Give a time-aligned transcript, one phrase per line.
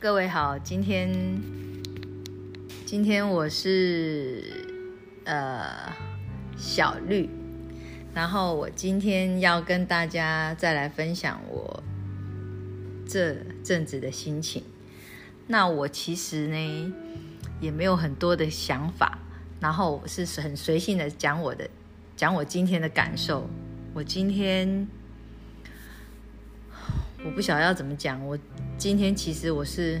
[0.00, 1.10] 各位好，今天
[2.86, 4.44] 今天我是
[5.24, 5.92] 呃
[6.56, 7.28] 小绿，
[8.14, 11.82] 然后我今天要跟大家再来分享我
[13.06, 14.62] 这阵子的心情。
[15.46, 16.94] 那我其实呢
[17.60, 19.18] 也没有很多的想法，
[19.60, 21.68] 然后我是很随性的讲我的
[22.16, 23.48] 讲我今天的感受。
[23.92, 24.86] 我今天。
[27.24, 28.24] 我不晓得要怎么讲。
[28.26, 28.36] 我
[28.76, 30.00] 今天其实我是，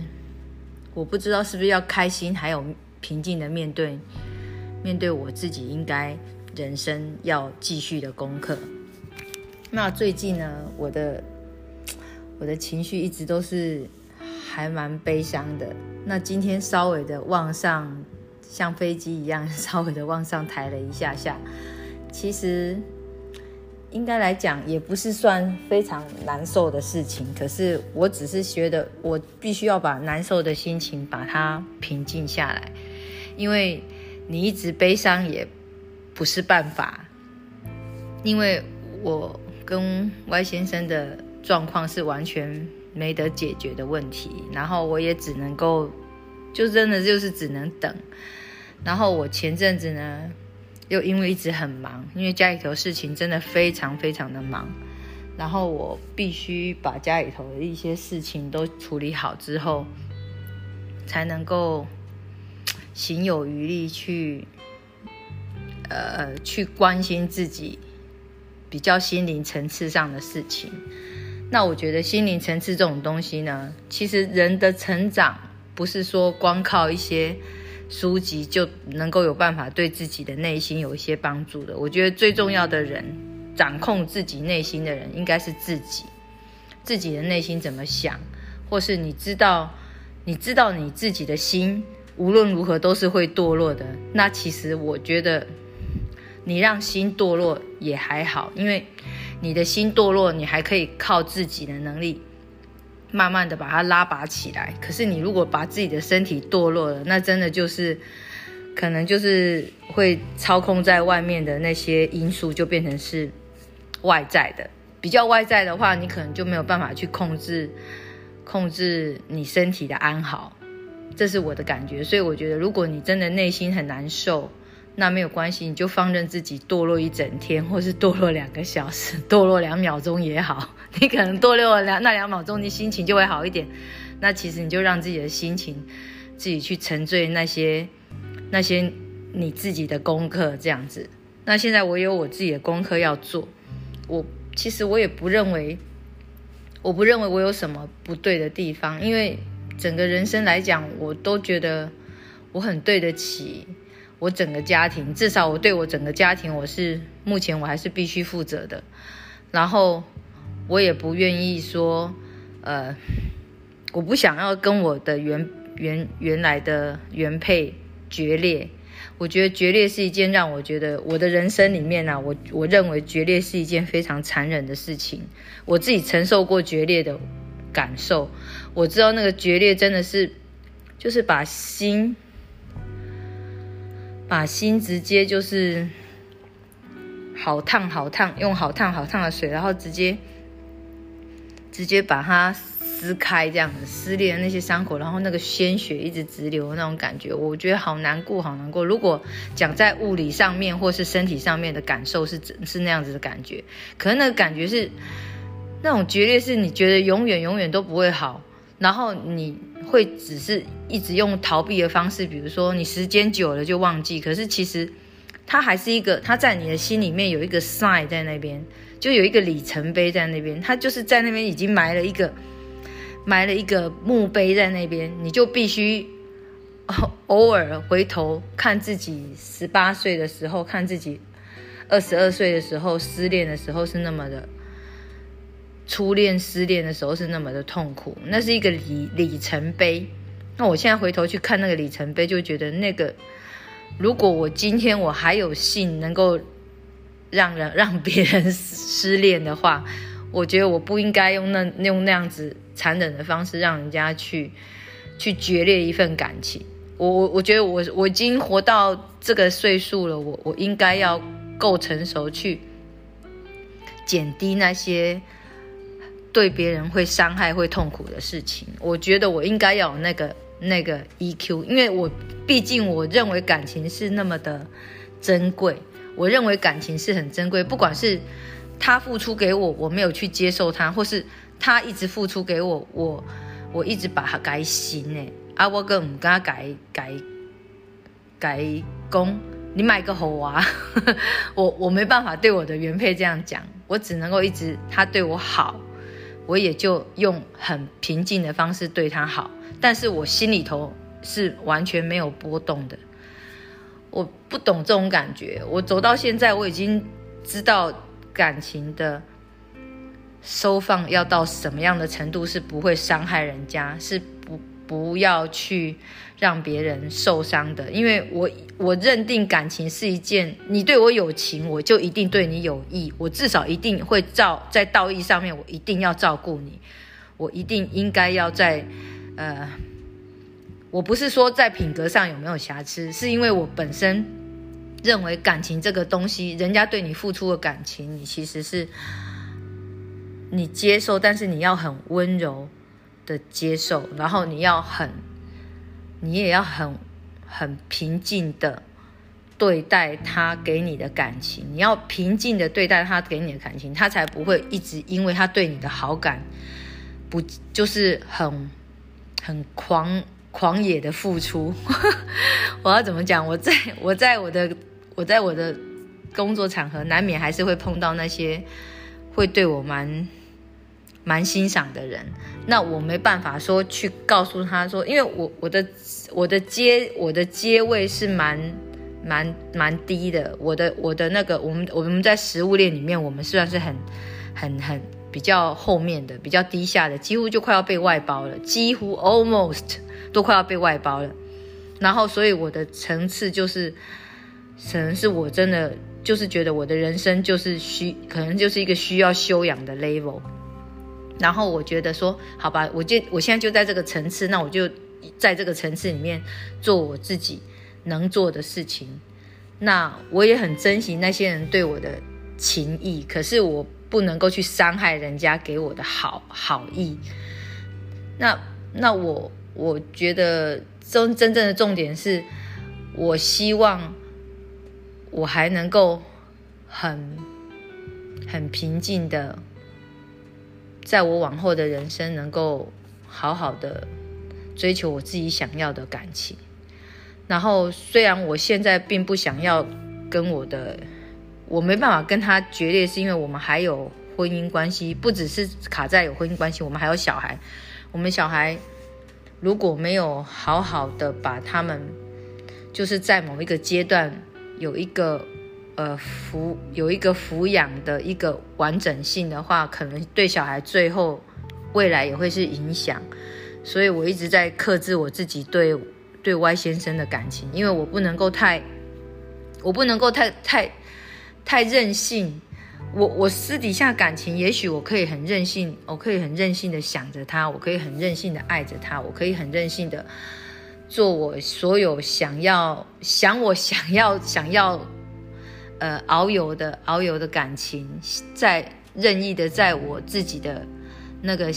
[0.92, 2.64] 我不知道是不是要开心，还有
[3.00, 3.98] 平静的面对
[4.82, 6.16] 面对我自己应该
[6.56, 8.58] 人生要继续的功课。
[9.70, 11.22] 那最近呢，我的
[12.38, 13.86] 我的情绪一直都是
[14.50, 15.74] 还蛮悲伤的。
[16.04, 18.04] 那今天稍微的往上，
[18.42, 21.36] 像飞机一样 稍微的往上抬了一下下，
[22.10, 22.76] 其实。
[23.92, 27.26] 应该来讲，也不是算非常难受的事情。
[27.38, 32.72] 可是我只是觉得，我必须要把难受的心情把它平静下来，
[33.36, 33.82] 因为
[34.26, 35.46] 你一直悲伤也
[36.14, 37.04] 不是办法。
[38.24, 38.62] 因为
[39.02, 45.90] 我跟 Y 先生的状况是完全没得解决的问题，然后我也只能够，
[46.54, 47.94] 就真的就是只能等。
[48.82, 50.30] 然后我前阵子呢。
[50.92, 54.68] 又因为一直很忙，因为家里头事情真的非常非常的忙，
[55.38, 59.86] 然后我必须把家里头的一些事情都处理好之后，
[61.06, 61.86] 才能够
[62.92, 64.46] 行有余力去，
[65.88, 67.78] 呃，去关心自己
[68.68, 70.70] 比较心灵层次上的事情。
[71.50, 75.38] 那我觉得心灵层次这种东西呢，其实人的成长
[75.74, 77.36] 不是说光靠一些。
[77.92, 81.76] 书籍就能够有办法对自己的内心有一些帮助的。
[81.76, 83.04] 我觉得最重要的人，
[83.54, 86.06] 掌控自己内心的人应该是自己。
[86.82, 88.18] 自己的内心怎么想，
[88.70, 89.74] 或是你知道，
[90.24, 91.84] 你知道你自己的心
[92.16, 93.84] 无论如何都是会堕落的。
[94.14, 95.46] 那其实我觉得，
[96.44, 98.86] 你让心堕落也还好，因为
[99.42, 102.22] 你的心堕落，你还可以靠自己的能力。
[103.12, 104.74] 慢慢的把它拉拔起来。
[104.80, 107.96] 可是你如果把自己的身体堕落了，那真的就是，
[108.74, 113.30] 可能就是会操控在外面的那些因素，就变成是
[114.02, 114.68] 外在的。
[115.00, 117.70] 比较外在的话，你可能就没有办法去控制，
[118.44, 120.56] 控制你身体的安好。
[121.14, 122.02] 这是我的感觉。
[122.02, 124.50] 所以我觉得，如果你真的内心很难受，
[124.94, 130.74] 那没有关系，你就放任自己堕落一整天，或是堕落两个小时，堕落两秒钟也好。
[131.00, 133.66] 你可能堕落了两那两秒钟，你心情就会好一点。
[134.20, 135.84] 那其实你就让自己的心情
[136.36, 137.88] 自己去沉醉那些
[138.50, 138.92] 那些
[139.32, 141.08] 你自己的功课这样子。
[141.46, 143.48] 那现在我有我自己的功课要做，
[144.08, 145.78] 我其实我也不认为，
[146.82, 149.38] 我不认为我有什么不对的地方，因为
[149.78, 151.90] 整个人生来讲，我都觉得
[152.52, 153.66] 我很对得起。
[154.22, 158.84] 我整个家庭，至少我对我整个家庭，我是目前我还是必须负责的。
[159.50, 160.04] 然后
[160.68, 162.14] 我也不愿意说，
[162.60, 162.94] 呃，
[163.92, 167.74] 我不想要跟我的原原原来的原配
[168.08, 168.68] 决裂。
[169.18, 175.22] 我觉得决裂是一件让我觉得我的人生里面呢，我我认为决裂是一件非常残忍的事情。
[175.64, 177.18] 我自己承受过决裂的
[177.72, 178.30] 感受，
[178.72, 180.30] 我知道那个决裂真的是，
[180.96, 182.14] 就是把心。
[184.32, 185.86] 把心直接就是
[187.36, 190.16] 好烫好烫，用好烫好烫的水，然后直接
[191.70, 198.86] 直接把它撕开，这样子撕裂那些伤口，然后那个鲜血一直直流的那种感觉，我觉得好难过，好难过。
[198.86, 199.22] 如果
[199.54, 203.62] 讲在物理上面或是身体上面的感受是是那样子的感觉，
[203.98, 204.90] 可是那个感觉是
[205.82, 208.40] 那种决裂，是你觉得永远永远都不会好，
[208.82, 209.56] 然后你。
[209.84, 214.90] 会只是一直用逃避的方式，比如说你时间久了就忘记，可是其实
[215.44, 218.64] 它还是一个，它在你的心里面有一个 sign 在那边，
[219.00, 222.32] 就有一个里程碑在那边，它就是在那边已经埋了一个
[223.26, 226.06] 埋了一个墓碑在那边，你就必须
[227.26, 231.20] 偶尔回头看自己十八岁的时候，看自己
[231.88, 234.48] 二十二岁的时候失恋的时候是那么的。
[235.92, 240.06] 初恋失恋的时候是那么的痛苦，那是一个里里程碑。
[240.56, 243.14] 那我现在回头去看那个里程碑，就觉得那个，
[243.98, 246.40] 如果我今天我还有幸能够
[247.28, 249.84] 让人让别人失恋的话，
[250.30, 254.50] 我觉得我不应该用那用那样子残忍的方式让人家去
[255.18, 256.64] 去决裂一份感情。
[256.96, 261.20] 我我我觉得我我已经活到这个岁数了，我我应该要
[261.58, 262.60] 够成熟去
[264.06, 265.20] 减低那些。
[266.32, 268.66] 对别人会伤害、会痛苦的事情。
[268.80, 272.10] 我觉得我应该要有那个那个 EQ，因为我
[272.46, 274.66] 毕竟我认为感情是那么的
[275.20, 275.76] 珍贵，
[276.16, 278.18] 我认为感情是很珍贵，不管是
[278.78, 281.24] 他付出给我，我没有去接受他，或是
[281.60, 283.24] 他一直付出给我，我
[283.72, 285.32] 我一直把他改心呢。
[285.54, 287.12] 啊，我跟唔跟他改改
[288.38, 288.64] 改
[289.10, 289.38] 工，
[289.74, 290.64] 你买个猴娃，
[291.54, 295.78] 我我没办法对我的原配这样讲，我只能够一直他对我好，
[296.46, 299.50] 我也就用很平静的方式对他好，
[299.80, 300.92] 但是我心里头
[301.22, 302.98] 是完全没有波动的，
[304.10, 307.04] 我不懂这种感觉，我走到现在我已经
[307.44, 307.92] 知道
[308.32, 309.22] 感情的
[310.40, 314.20] 收放要到什么样的程度是不会伤害人家，是。
[314.92, 315.96] 不要去
[316.38, 326.78] 让别人受伤的，因为我我认定感情是一件，你对我有情，我就一定对你有义，我至少一定会照在道义上面，我一定要照顾你，
[327.38, 328.84] 我一定应该要在，
[329.36, 329.66] 呃，
[330.90, 334.26] 我不是说在品格上有没有瑕疵，是因为我本身
[335.02, 338.86] 认为感情这个东西，人家对你付出的感情，你其实是
[340.50, 342.68] 你接受，但是你要很温柔。
[343.26, 345.10] 的接受，然后你要很，
[346.20, 346.96] 你也要很
[347.46, 348.82] 很平静的
[349.56, 356.42] 对待他给你的感情，你要平静的对待他给你的感情，他才不会一直因为他对你的好感，
[357.30, 357.40] 不
[357.72, 358.70] 就是很
[359.42, 361.72] 很狂狂野的付出。
[362.82, 363.46] 我要怎么讲？
[363.46, 364.76] 我在我在我的
[365.14, 365.76] 我在我的
[366.34, 368.64] 工作场合，难免还是会碰到那些
[369.34, 370.26] 会对我蛮。
[371.24, 372.26] 蛮欣赏的人，
[372.66, 375.86] 那我没办法说去告诉他说，因为我我的
[376.32, 378.58] 我的阶我的阶位是蛮
[379.24, 383.94] 蛮蛮低的，我的我的那个我们我们在食物链里面，我们算是很
[384.54, 389.98] 很很比较后面的，比较低下的，几乎就快要被外包了，几乎 almost
[390.32, 391.30] 都快要被外包了。
[392.00, 393.94] 然后，所以我的层次就是，
[394.90, 400.40] 可能是我真的就是觉得我的人生就是需，可能就是一个需要修养的 level。
[401.42, 404.88] 然后我觉得说，好吧，我就我现在就在这个层次，那我就
[405.36, 406.40] 在这个层次里面
[406.80, 407.60] 做我自己
[408.04, 409.20] 能做的事情。
[409.80, 412.20] 那我也很珍惜那些人对我的
[412.56, 417.18] 情谊，可是我不能够去伤害人家给我的好好意。
[418.38, 418.56] 那
[418.92, 422.44] 那我我觉得真真正的重点是，
[423.16, 424.14] 我希望
[425.32, 426.22] 我还能够
[426.86, 427.36] 很
[428.46, 429.58] 很平静的。
[431.04, 432.92] 在我往后的人生，能够
[433.26, 434.06] 好好的
[434.76, 436.56] 追求我自己想要的感情。
[437.48, 439.86] 然后，虽然我现在并不想要
[440.30, 440.98] 跟我的，
[441.66, 447.58] 我没办法跟他决裂，是因为我们还有婚姻关系，不只是卡在有婚姻关系，我们还有小孩。
[448.10, 448.76] 我们小孩
[449.60, 452.00] 如果没有好好的把他们，
[452.92, 454.42] 就是在某一个阶段
[454.78, 455.44] 有一个。
[455.94, 461.38] 呃，抚有一个抚养的一个完整性的话，可能对小孩最后
[461.92, 463.20] 未来也会是影响，
[463.84, 465.94] 所以我一直在克制我自己对
[466.42, 468.82] 对 Y 先生的感情，因为我不能够太，
[469.82, 470.90] 我不能够太太
[471.64, 472.60] 太任性。
[473.14, 480.24] 我我私底下感情，也许我可以很任性，我可以很任性的想着他，我可以很任性的爱着他，我可以很任性的
[481.06, 484.98] 做我所有想要想我想要想要。
[486.02, 488.08] 呃，遨游的遨游的感情，
[488.54, 490.84] 在任意的在我自己的
[491.42, 491.70] 那个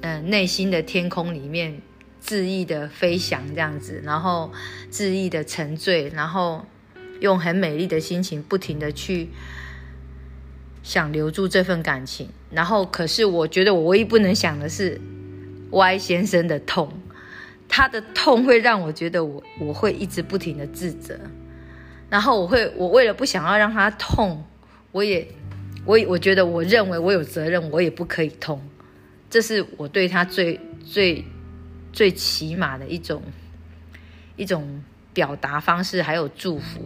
[0.00, 1.80] 呃内心的天空里面
[2.20, 4.50] 恣意的飞翔，这样子，然后
[4.90, 6.66] 恣意的沉醉，然后
[7.20, 9.28] 用很美丽的心情不停的去
[10.82, 15.00] 想留住这份感情，然后可是我觉得我唯一不能想的是
[15.70, 17.00] Y 先生的痛，
[17.68, 21.16] 他的痛会让我觉得我我会一直不停的自责。
[22.10, 24.42] 然后我会，我为了不想要让他痛，
[24.92, 25.28] 我也，
[25.84, 28.66] 我我觉得我认为我有责任，我也不可以痛，
[29.28, 31.22] 这是我对他最最
[31.92, 33.22] 最起码的一种
[34.36, 36.80] 一种表达方式，还有祝福。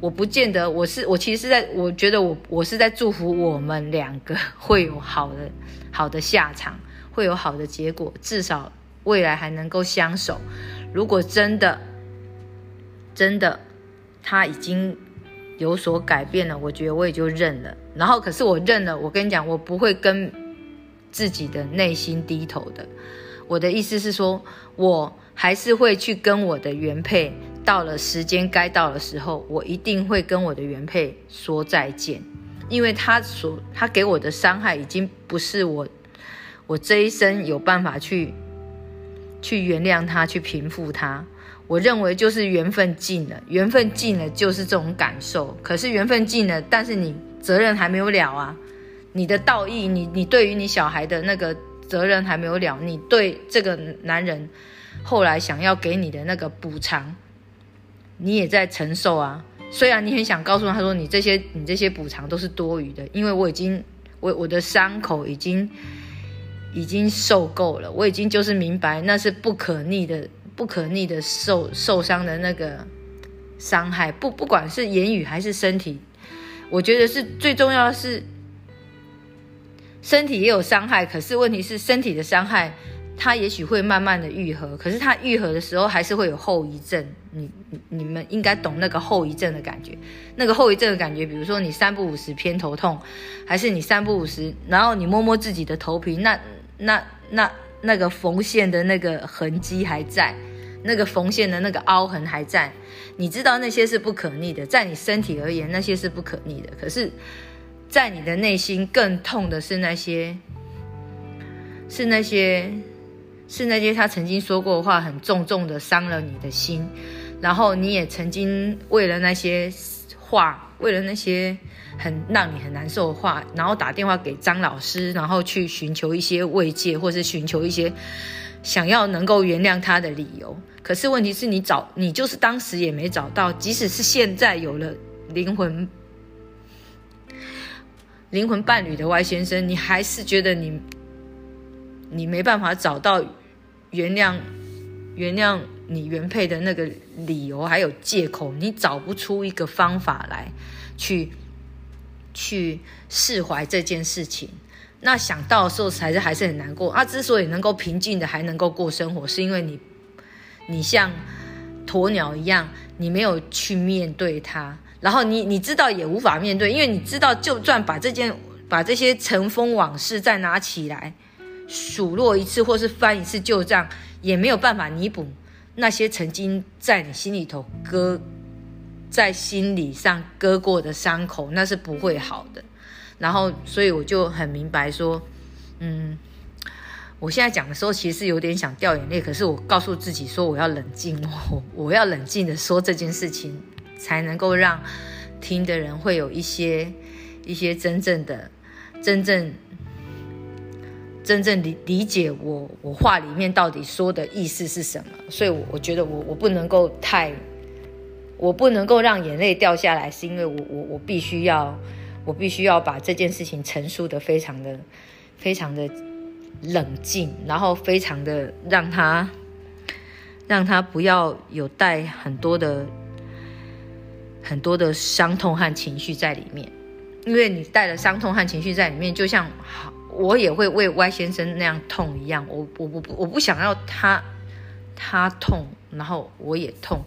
[0.00, 5.50] 我不见得我是我其实是在，我觉得我我是在祝福我们两个会有好的
[5.92, 6.80] 好的下场，
[7.12, 8.72] 会有好的结果，至少
[9.04, 10.40] 未来还能够相守。
[10.94, 11.78] 如果真的
[13.14, 13.60] 真的。
[14.24, 14.96] 他已经
[15.58, 17.76] 有所改变了，我觉得我也就认了。
[17.94, 20.32] 然后，可是我认了，我跟你讲，我不会跟
[21.12, 22.84] 自己的内心低头的。
[23.46, 24.42] 我的意思是说，
[24.74, 27.32] 我还是会去跟我的原配，
[27.64, 32.22] 到了时间该到的时候，我一定会跟我的原配说再见，
[32.70, 35.86] 因为他所他给我的伤害已经不是我
[36.66, 38.32] 我这一生有办法去
[39.42, 41.24] 去原谅他，去平复他。
[41.66, 45.56] 我认为就是缘分尽了，缘分尽了就是这种感受。
[45.62, 48.54] 可是缘分尽了，但是你责任还没有了啊！
[49.12, 51.56] 你的道义，你你对于你小孩的那个
[51.88, 54.48] 责任还没有了，你对这个男人
[55.02, 57.16] 后来想要给你的那个补偿，
[58.18, 59.42] 你也在承受啊。
[59.70, 63.82] 虽然你很想告诉他说，你这些你这些补偿都是多余的，因为我已经
[64.20, 65.70] 我我的伤口已经
[66.74, 70.28] 已经受够了，我已经就是明白那是不可逆的。
[70.56, 72.86] 不可逆的受受伤的那个
[73.58, 75.98] 伤害，不不管是言语还是身体，
[76.70, 78.22] 我觉得是最重要的是
[80.00, 81.04] 身体也有伤害。
[81.04, 82.72] 可是问题是身体的伤害，
[83.16, 87.04] 它也许会慢慢的愈合，可是它愈合的时候还是会有后遗症。
[87.32, 87.50] 你
[87.88, 89.98] 你们应该懂那个后遗症的感觉，
[90.36, 92.96] 那个后遗症的感觉，比如说你三不五时偏头痛，
[93.44, 96.38] 还是你三不五时，然后你摸摸自己的头皮，那
[96.78, 97.50] 那那。
[97.84, 100.34] 那个缝线的那个痕迹还在，
[100.82, 102.72] 那个缝线的那个凹痕还在，
[103.16, 107.10] 你知道那些是不可逆的，在你身体而言那些是不可逆的，可是，
[107.88, 110.36] 在你的内心更痛的是那些，
[111.88, 112.70] 是那些，
[113.46, 116.88] 是那些他曾经说过的话很重重的伤了你的心，
[117.40, 119.70] 然后你也曾经为了那些
[120.34, 121.56] 话，为了那些。
[121.96, 127.92] 很让你很难受的话，然后打电话给张老师，然后去寻求一些慰藉，或是寻求一些
[128.64, 130.58] 想要能够原谅他的理由。
[130.82, 134.92] 可是问题是你找你就是当时也没找到，即使是现在有了
[135.28, 135.88] 灵魂
[138.30, 140.80] 灵魂伴侣的 Y 先生，你还是觉得你
[142.10, 143.24] 你没办法找到
[143.90, 144.34] 原谅
[145.14, 150.50] 原谅你原配的那个理由，还有借口，你找不出一个方法来
[150.96, 151.30] 去。
[152.36, 154.48] 去释怀这件事情，
[155.02, 156.90] 那想到的时候才是还是很难过。
[156.90, 159.78] 啊，之所以能够平静的还能够过生活，是因为你，
[160.66, 161.12] 你像
[161.86, 168.36] 鸵鸟一样，你没有去面对它，然后你你知道也无法面对，因为你知道，就算把这件
[168.68, 171.14] 把这些尘封往事再拿起来
[171.68, 173.88] 数落一次，或是翻一次旧账，
[174.22, 175.28] 也没有办法弥补
[175.76, 178.20] 那些曾经在你心里头割。
[179.10, 182.64] 在心理上割过的伤口，那是不会好的。
[183.16, 185.22] 然后，所以我就很明白说，
[185.78, 186.18] 嗯，
[187.20, 189.20] 我现在讲的时候，其实是有点想掉眼泪。
[189.20, 191.16] 可是我告诉自己说，我要冷静，
[191.48, 193.62] 我我要冷静的说这件事情，
[193.96, 194.82] 才能够让
[195.40, 196.92] 听的人会有一些
[197.46, 198.50] 一些真正的、
[199.00, 199.54] 真正、
[201.24, 205.06] 真正理理解我我话里面到底说的意思是什么。
[205.28, 207.32] 所以，我我觉得我我不能够太。
[208.36, 211.78] 我不能够让眼泪掉下来，是因为我我我必须要，
[212.24, 214.78] 我必须要把这件事情陈述的非常的
[215.38, 215.88] 非常的
[216.60, 219.30] 冷静，然后非常的让他
[220.48, 222.84] 让他不要有带很多的
[224.42, 226.68] 很多的伤痛和情绪在里面，
[227.24, 234.22] 因为你带了伤痛和情绪在里面，就像好我也会为 Y 先生那样痛一样，我我不我不想要他
[234.94, 237.04] 他痛，然后我也痛。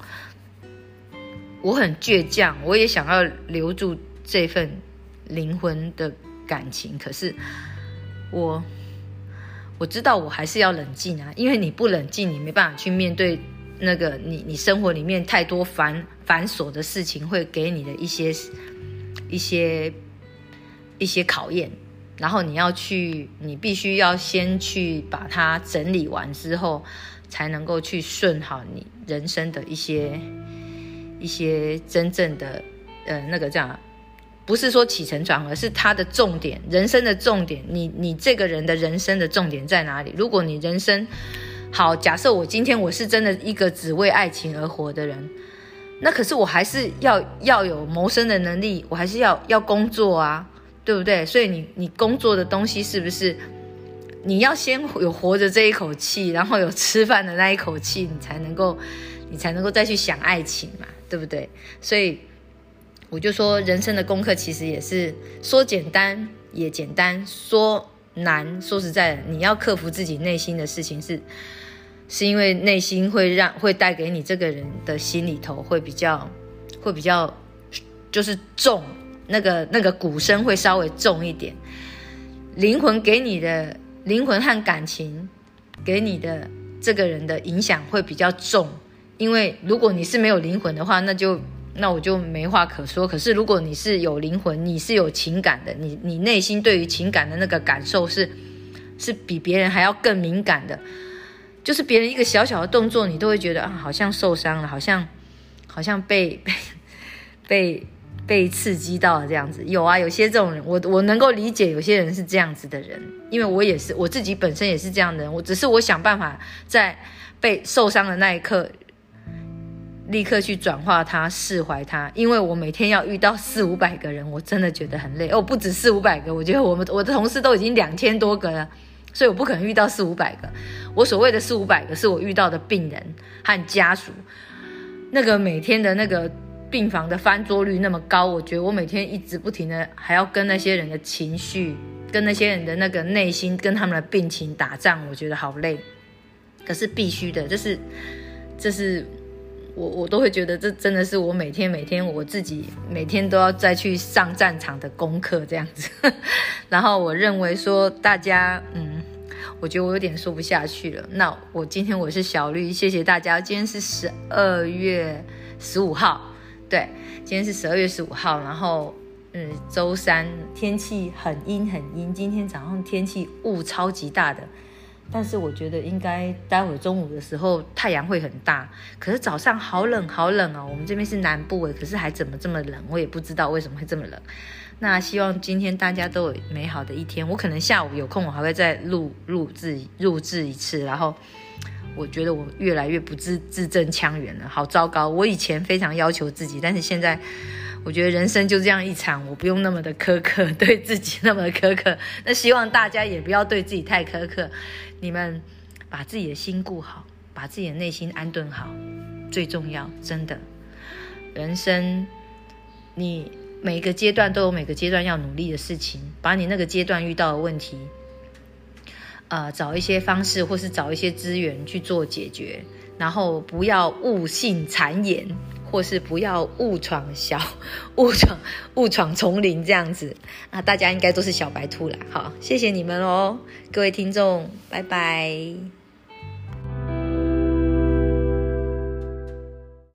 [1.61, 4.79] 我很倔强，我也想要留住这份
[5.25, 6.13] 灵魂的
[6.45, 7.33] 感情，可是
[8.31, 8.63] 我
[9.77, 13.39] 我知道我还是要冷静啊，因为你不冷静，你没办法去面对
[13.79, 18.31] 那个你你生活里面太多繁繁琐的事情会给你的一些
[19.29, 19.91] 一些
[20.99, 21.71] 一些考验，
[22.17, 26.83] 然后你要去，你必须要先去把它整理完之后，
[27.29, 30.19] 才能够去顺好你人生的一些。
[31.19, 32.61] 一些真正的，
[33.07, 33.79] 呃，那个这样，
[34.45, 37.63] 不是说起承转合，是他的重点，人生的重点。
[37.67, 40.13] 你你这个人的人生的重点在哪里？
[40.15, 41.07] 如果你人生
[41.71, 45.27] 好，假设我今天我是真的一个只为爱情而活的人，
[46.03, 50.47] 那可是我还是要要有谋生的能力，我还是要要工作啊，
[50.87, 51.25] 对不对？
[51.25, 53.35] 所以你你工作的东西是不是
[54.23, 58.77] 你要先有活着这一口气，然后有吃饭的那一口气，你才能够
[59.29, 60.87] 你才能够再去想爱情嘛？
[61.09, 61.49] 对不对？
[61.81, 62.19] 所以
[63.09, 65.13] 我就说，人生的功课其实也是
[65.43, 71.21] 说简单也简单，说难说实在的，你要克服自己内心的事情，是
[72.07, 76.29] 是因为内心会让会带给你这个人的心里头会比较
[76.81, 77.37] 会比较
[78.09, 78.81] 就是重，
[79.27, 81.53] 那个那个鼓声会稍微重一点，
[82.55, 85.29] 灵魂给你的灵魂和感情
[85.83, 86.49] 给你的
[86.81, 88.69] 这个人的影响会比较重。
[89.17, 91.41] 因为如果你是没有灵魂的话，那就
[91.75, 93.07] 那我就没话可说。
[93.07, 98.29] 可是如果你是有灵魂，你是有情感的，你你内心对于情感的那个感受是
[98.97, 100.79] 是比别人还要更敏感的，
[101.63, 105.07] 就是别人一个小小的动作，你都会觉得啊，好像受伤了，好像
[105.65, 106.53] 好像被被
[107.47, 107.87] 被
[108.27, 109.63] 被刺激到这样子。
[109.65, 116.95] 有啊，有些这种人，我我能够理解，有些人是这样子的人，因为我也是我自己本身也是这样的人，我只是我想办法在
[117.39, 118.69] 被受伤的那一刻。
[120.09, 128.69] 立刻去转化它，释怀它，因为我每天要遇到四五百个人，我真的觉得很累哦，不止四五百个，我觉得我们我的同事都已经两千多个了，
[129.11, 130.49] 所以我不可能遇到四五百个。
[130.95, 134.13] 我所谓的四五百个，是我遇到的病人和家属，
[135.11, 136.31] 那个每天的那个
[136.69, 141.75] 病房的翻桌率那么高，我觉得我每天一直不停的还要跟那些人的情绪，
[142.11, 145.79] 跟那些人的那个内心，跟他们的病情打仗，我觉得好累。
[146.65, 147.77] 可是必须的，这是，
[148.57, 149.05] 这是。
[149.75, 155.87] 我我都会觉得这真的是我每天每天我自己每天都要再去上战场的功课这样子，
[156.67, 159.03] 然后我认为说大家嗯，
[159.59, 161.07] 我觉得我有点说不下去了。
[161.11, 163.39] 那我今天我是小绿，谢谢大家。
[163.39, 165.23] 今天是十二月
[165.59, 166.33] 十五号，
[166.69, 166.89] 对，
[167.23, 168.93] 今天是十二月十五号，然后
[169.33, 174.43] 嗯，周三天气很阴很阴，今天早上天气雾超级大的。
[175.09, 178.69] 但是我觉得应该待会中午的时候太阳会很大，
[178.99, 180.67] 可是早上好冷好冷哦。
[180.69, 182.83] 我们这边是南部诶，可是还怎么这么冷？
[182.89, 184.21] 我也不知道为什么会这么冷。
[184.79, 187.25] 那希望今天大家都有美好的一天。
[187.25, 190.83] 我可能下午有空，我还会再录录制录制一次。
[190.83, 191.15] 然后
[191.97, 195.09] 我觉得我越来越不字字正腔圆了，好糟糕。
[195.09, 197.19] 我以前非常要求自己，但是现在。
[197.83, 201.97] 我觉得人生就这样一场，我不用那么的苛刻，对自己那么的苛刻。
[202.25, 204.51] 那希望大家也不要对自己太苛刻。
[204.99, 205.41] 你们
[205.89, 208.67] 把自己的心顾好，把自己的内心安顿好，
[209.31, 209.89] 最重要。
[210.03, 210.37] 真的，
[211.33, 212.05] 人生
[212.95, 217.77] 你每个阶段都有每个阶段要努力的事情，把你那个阶段遇到的问题，
[219.27, 222.63] 呃，找一些方式或是找一些资源去做解决，
[222.97, 225.27] 然后不要误信谗言。
[225.69, 227.37] 或是不要误闯小
[227.97, 228.39] 误闯
[228.75, 230.15] 误闯丛林这样子，
[230.49, 231.97] 那大家应该都是小白兔啦。
[232.09, 233.37] 好，谢谢你们哦，
[233.69, 235.76] 各位听众，拜拜。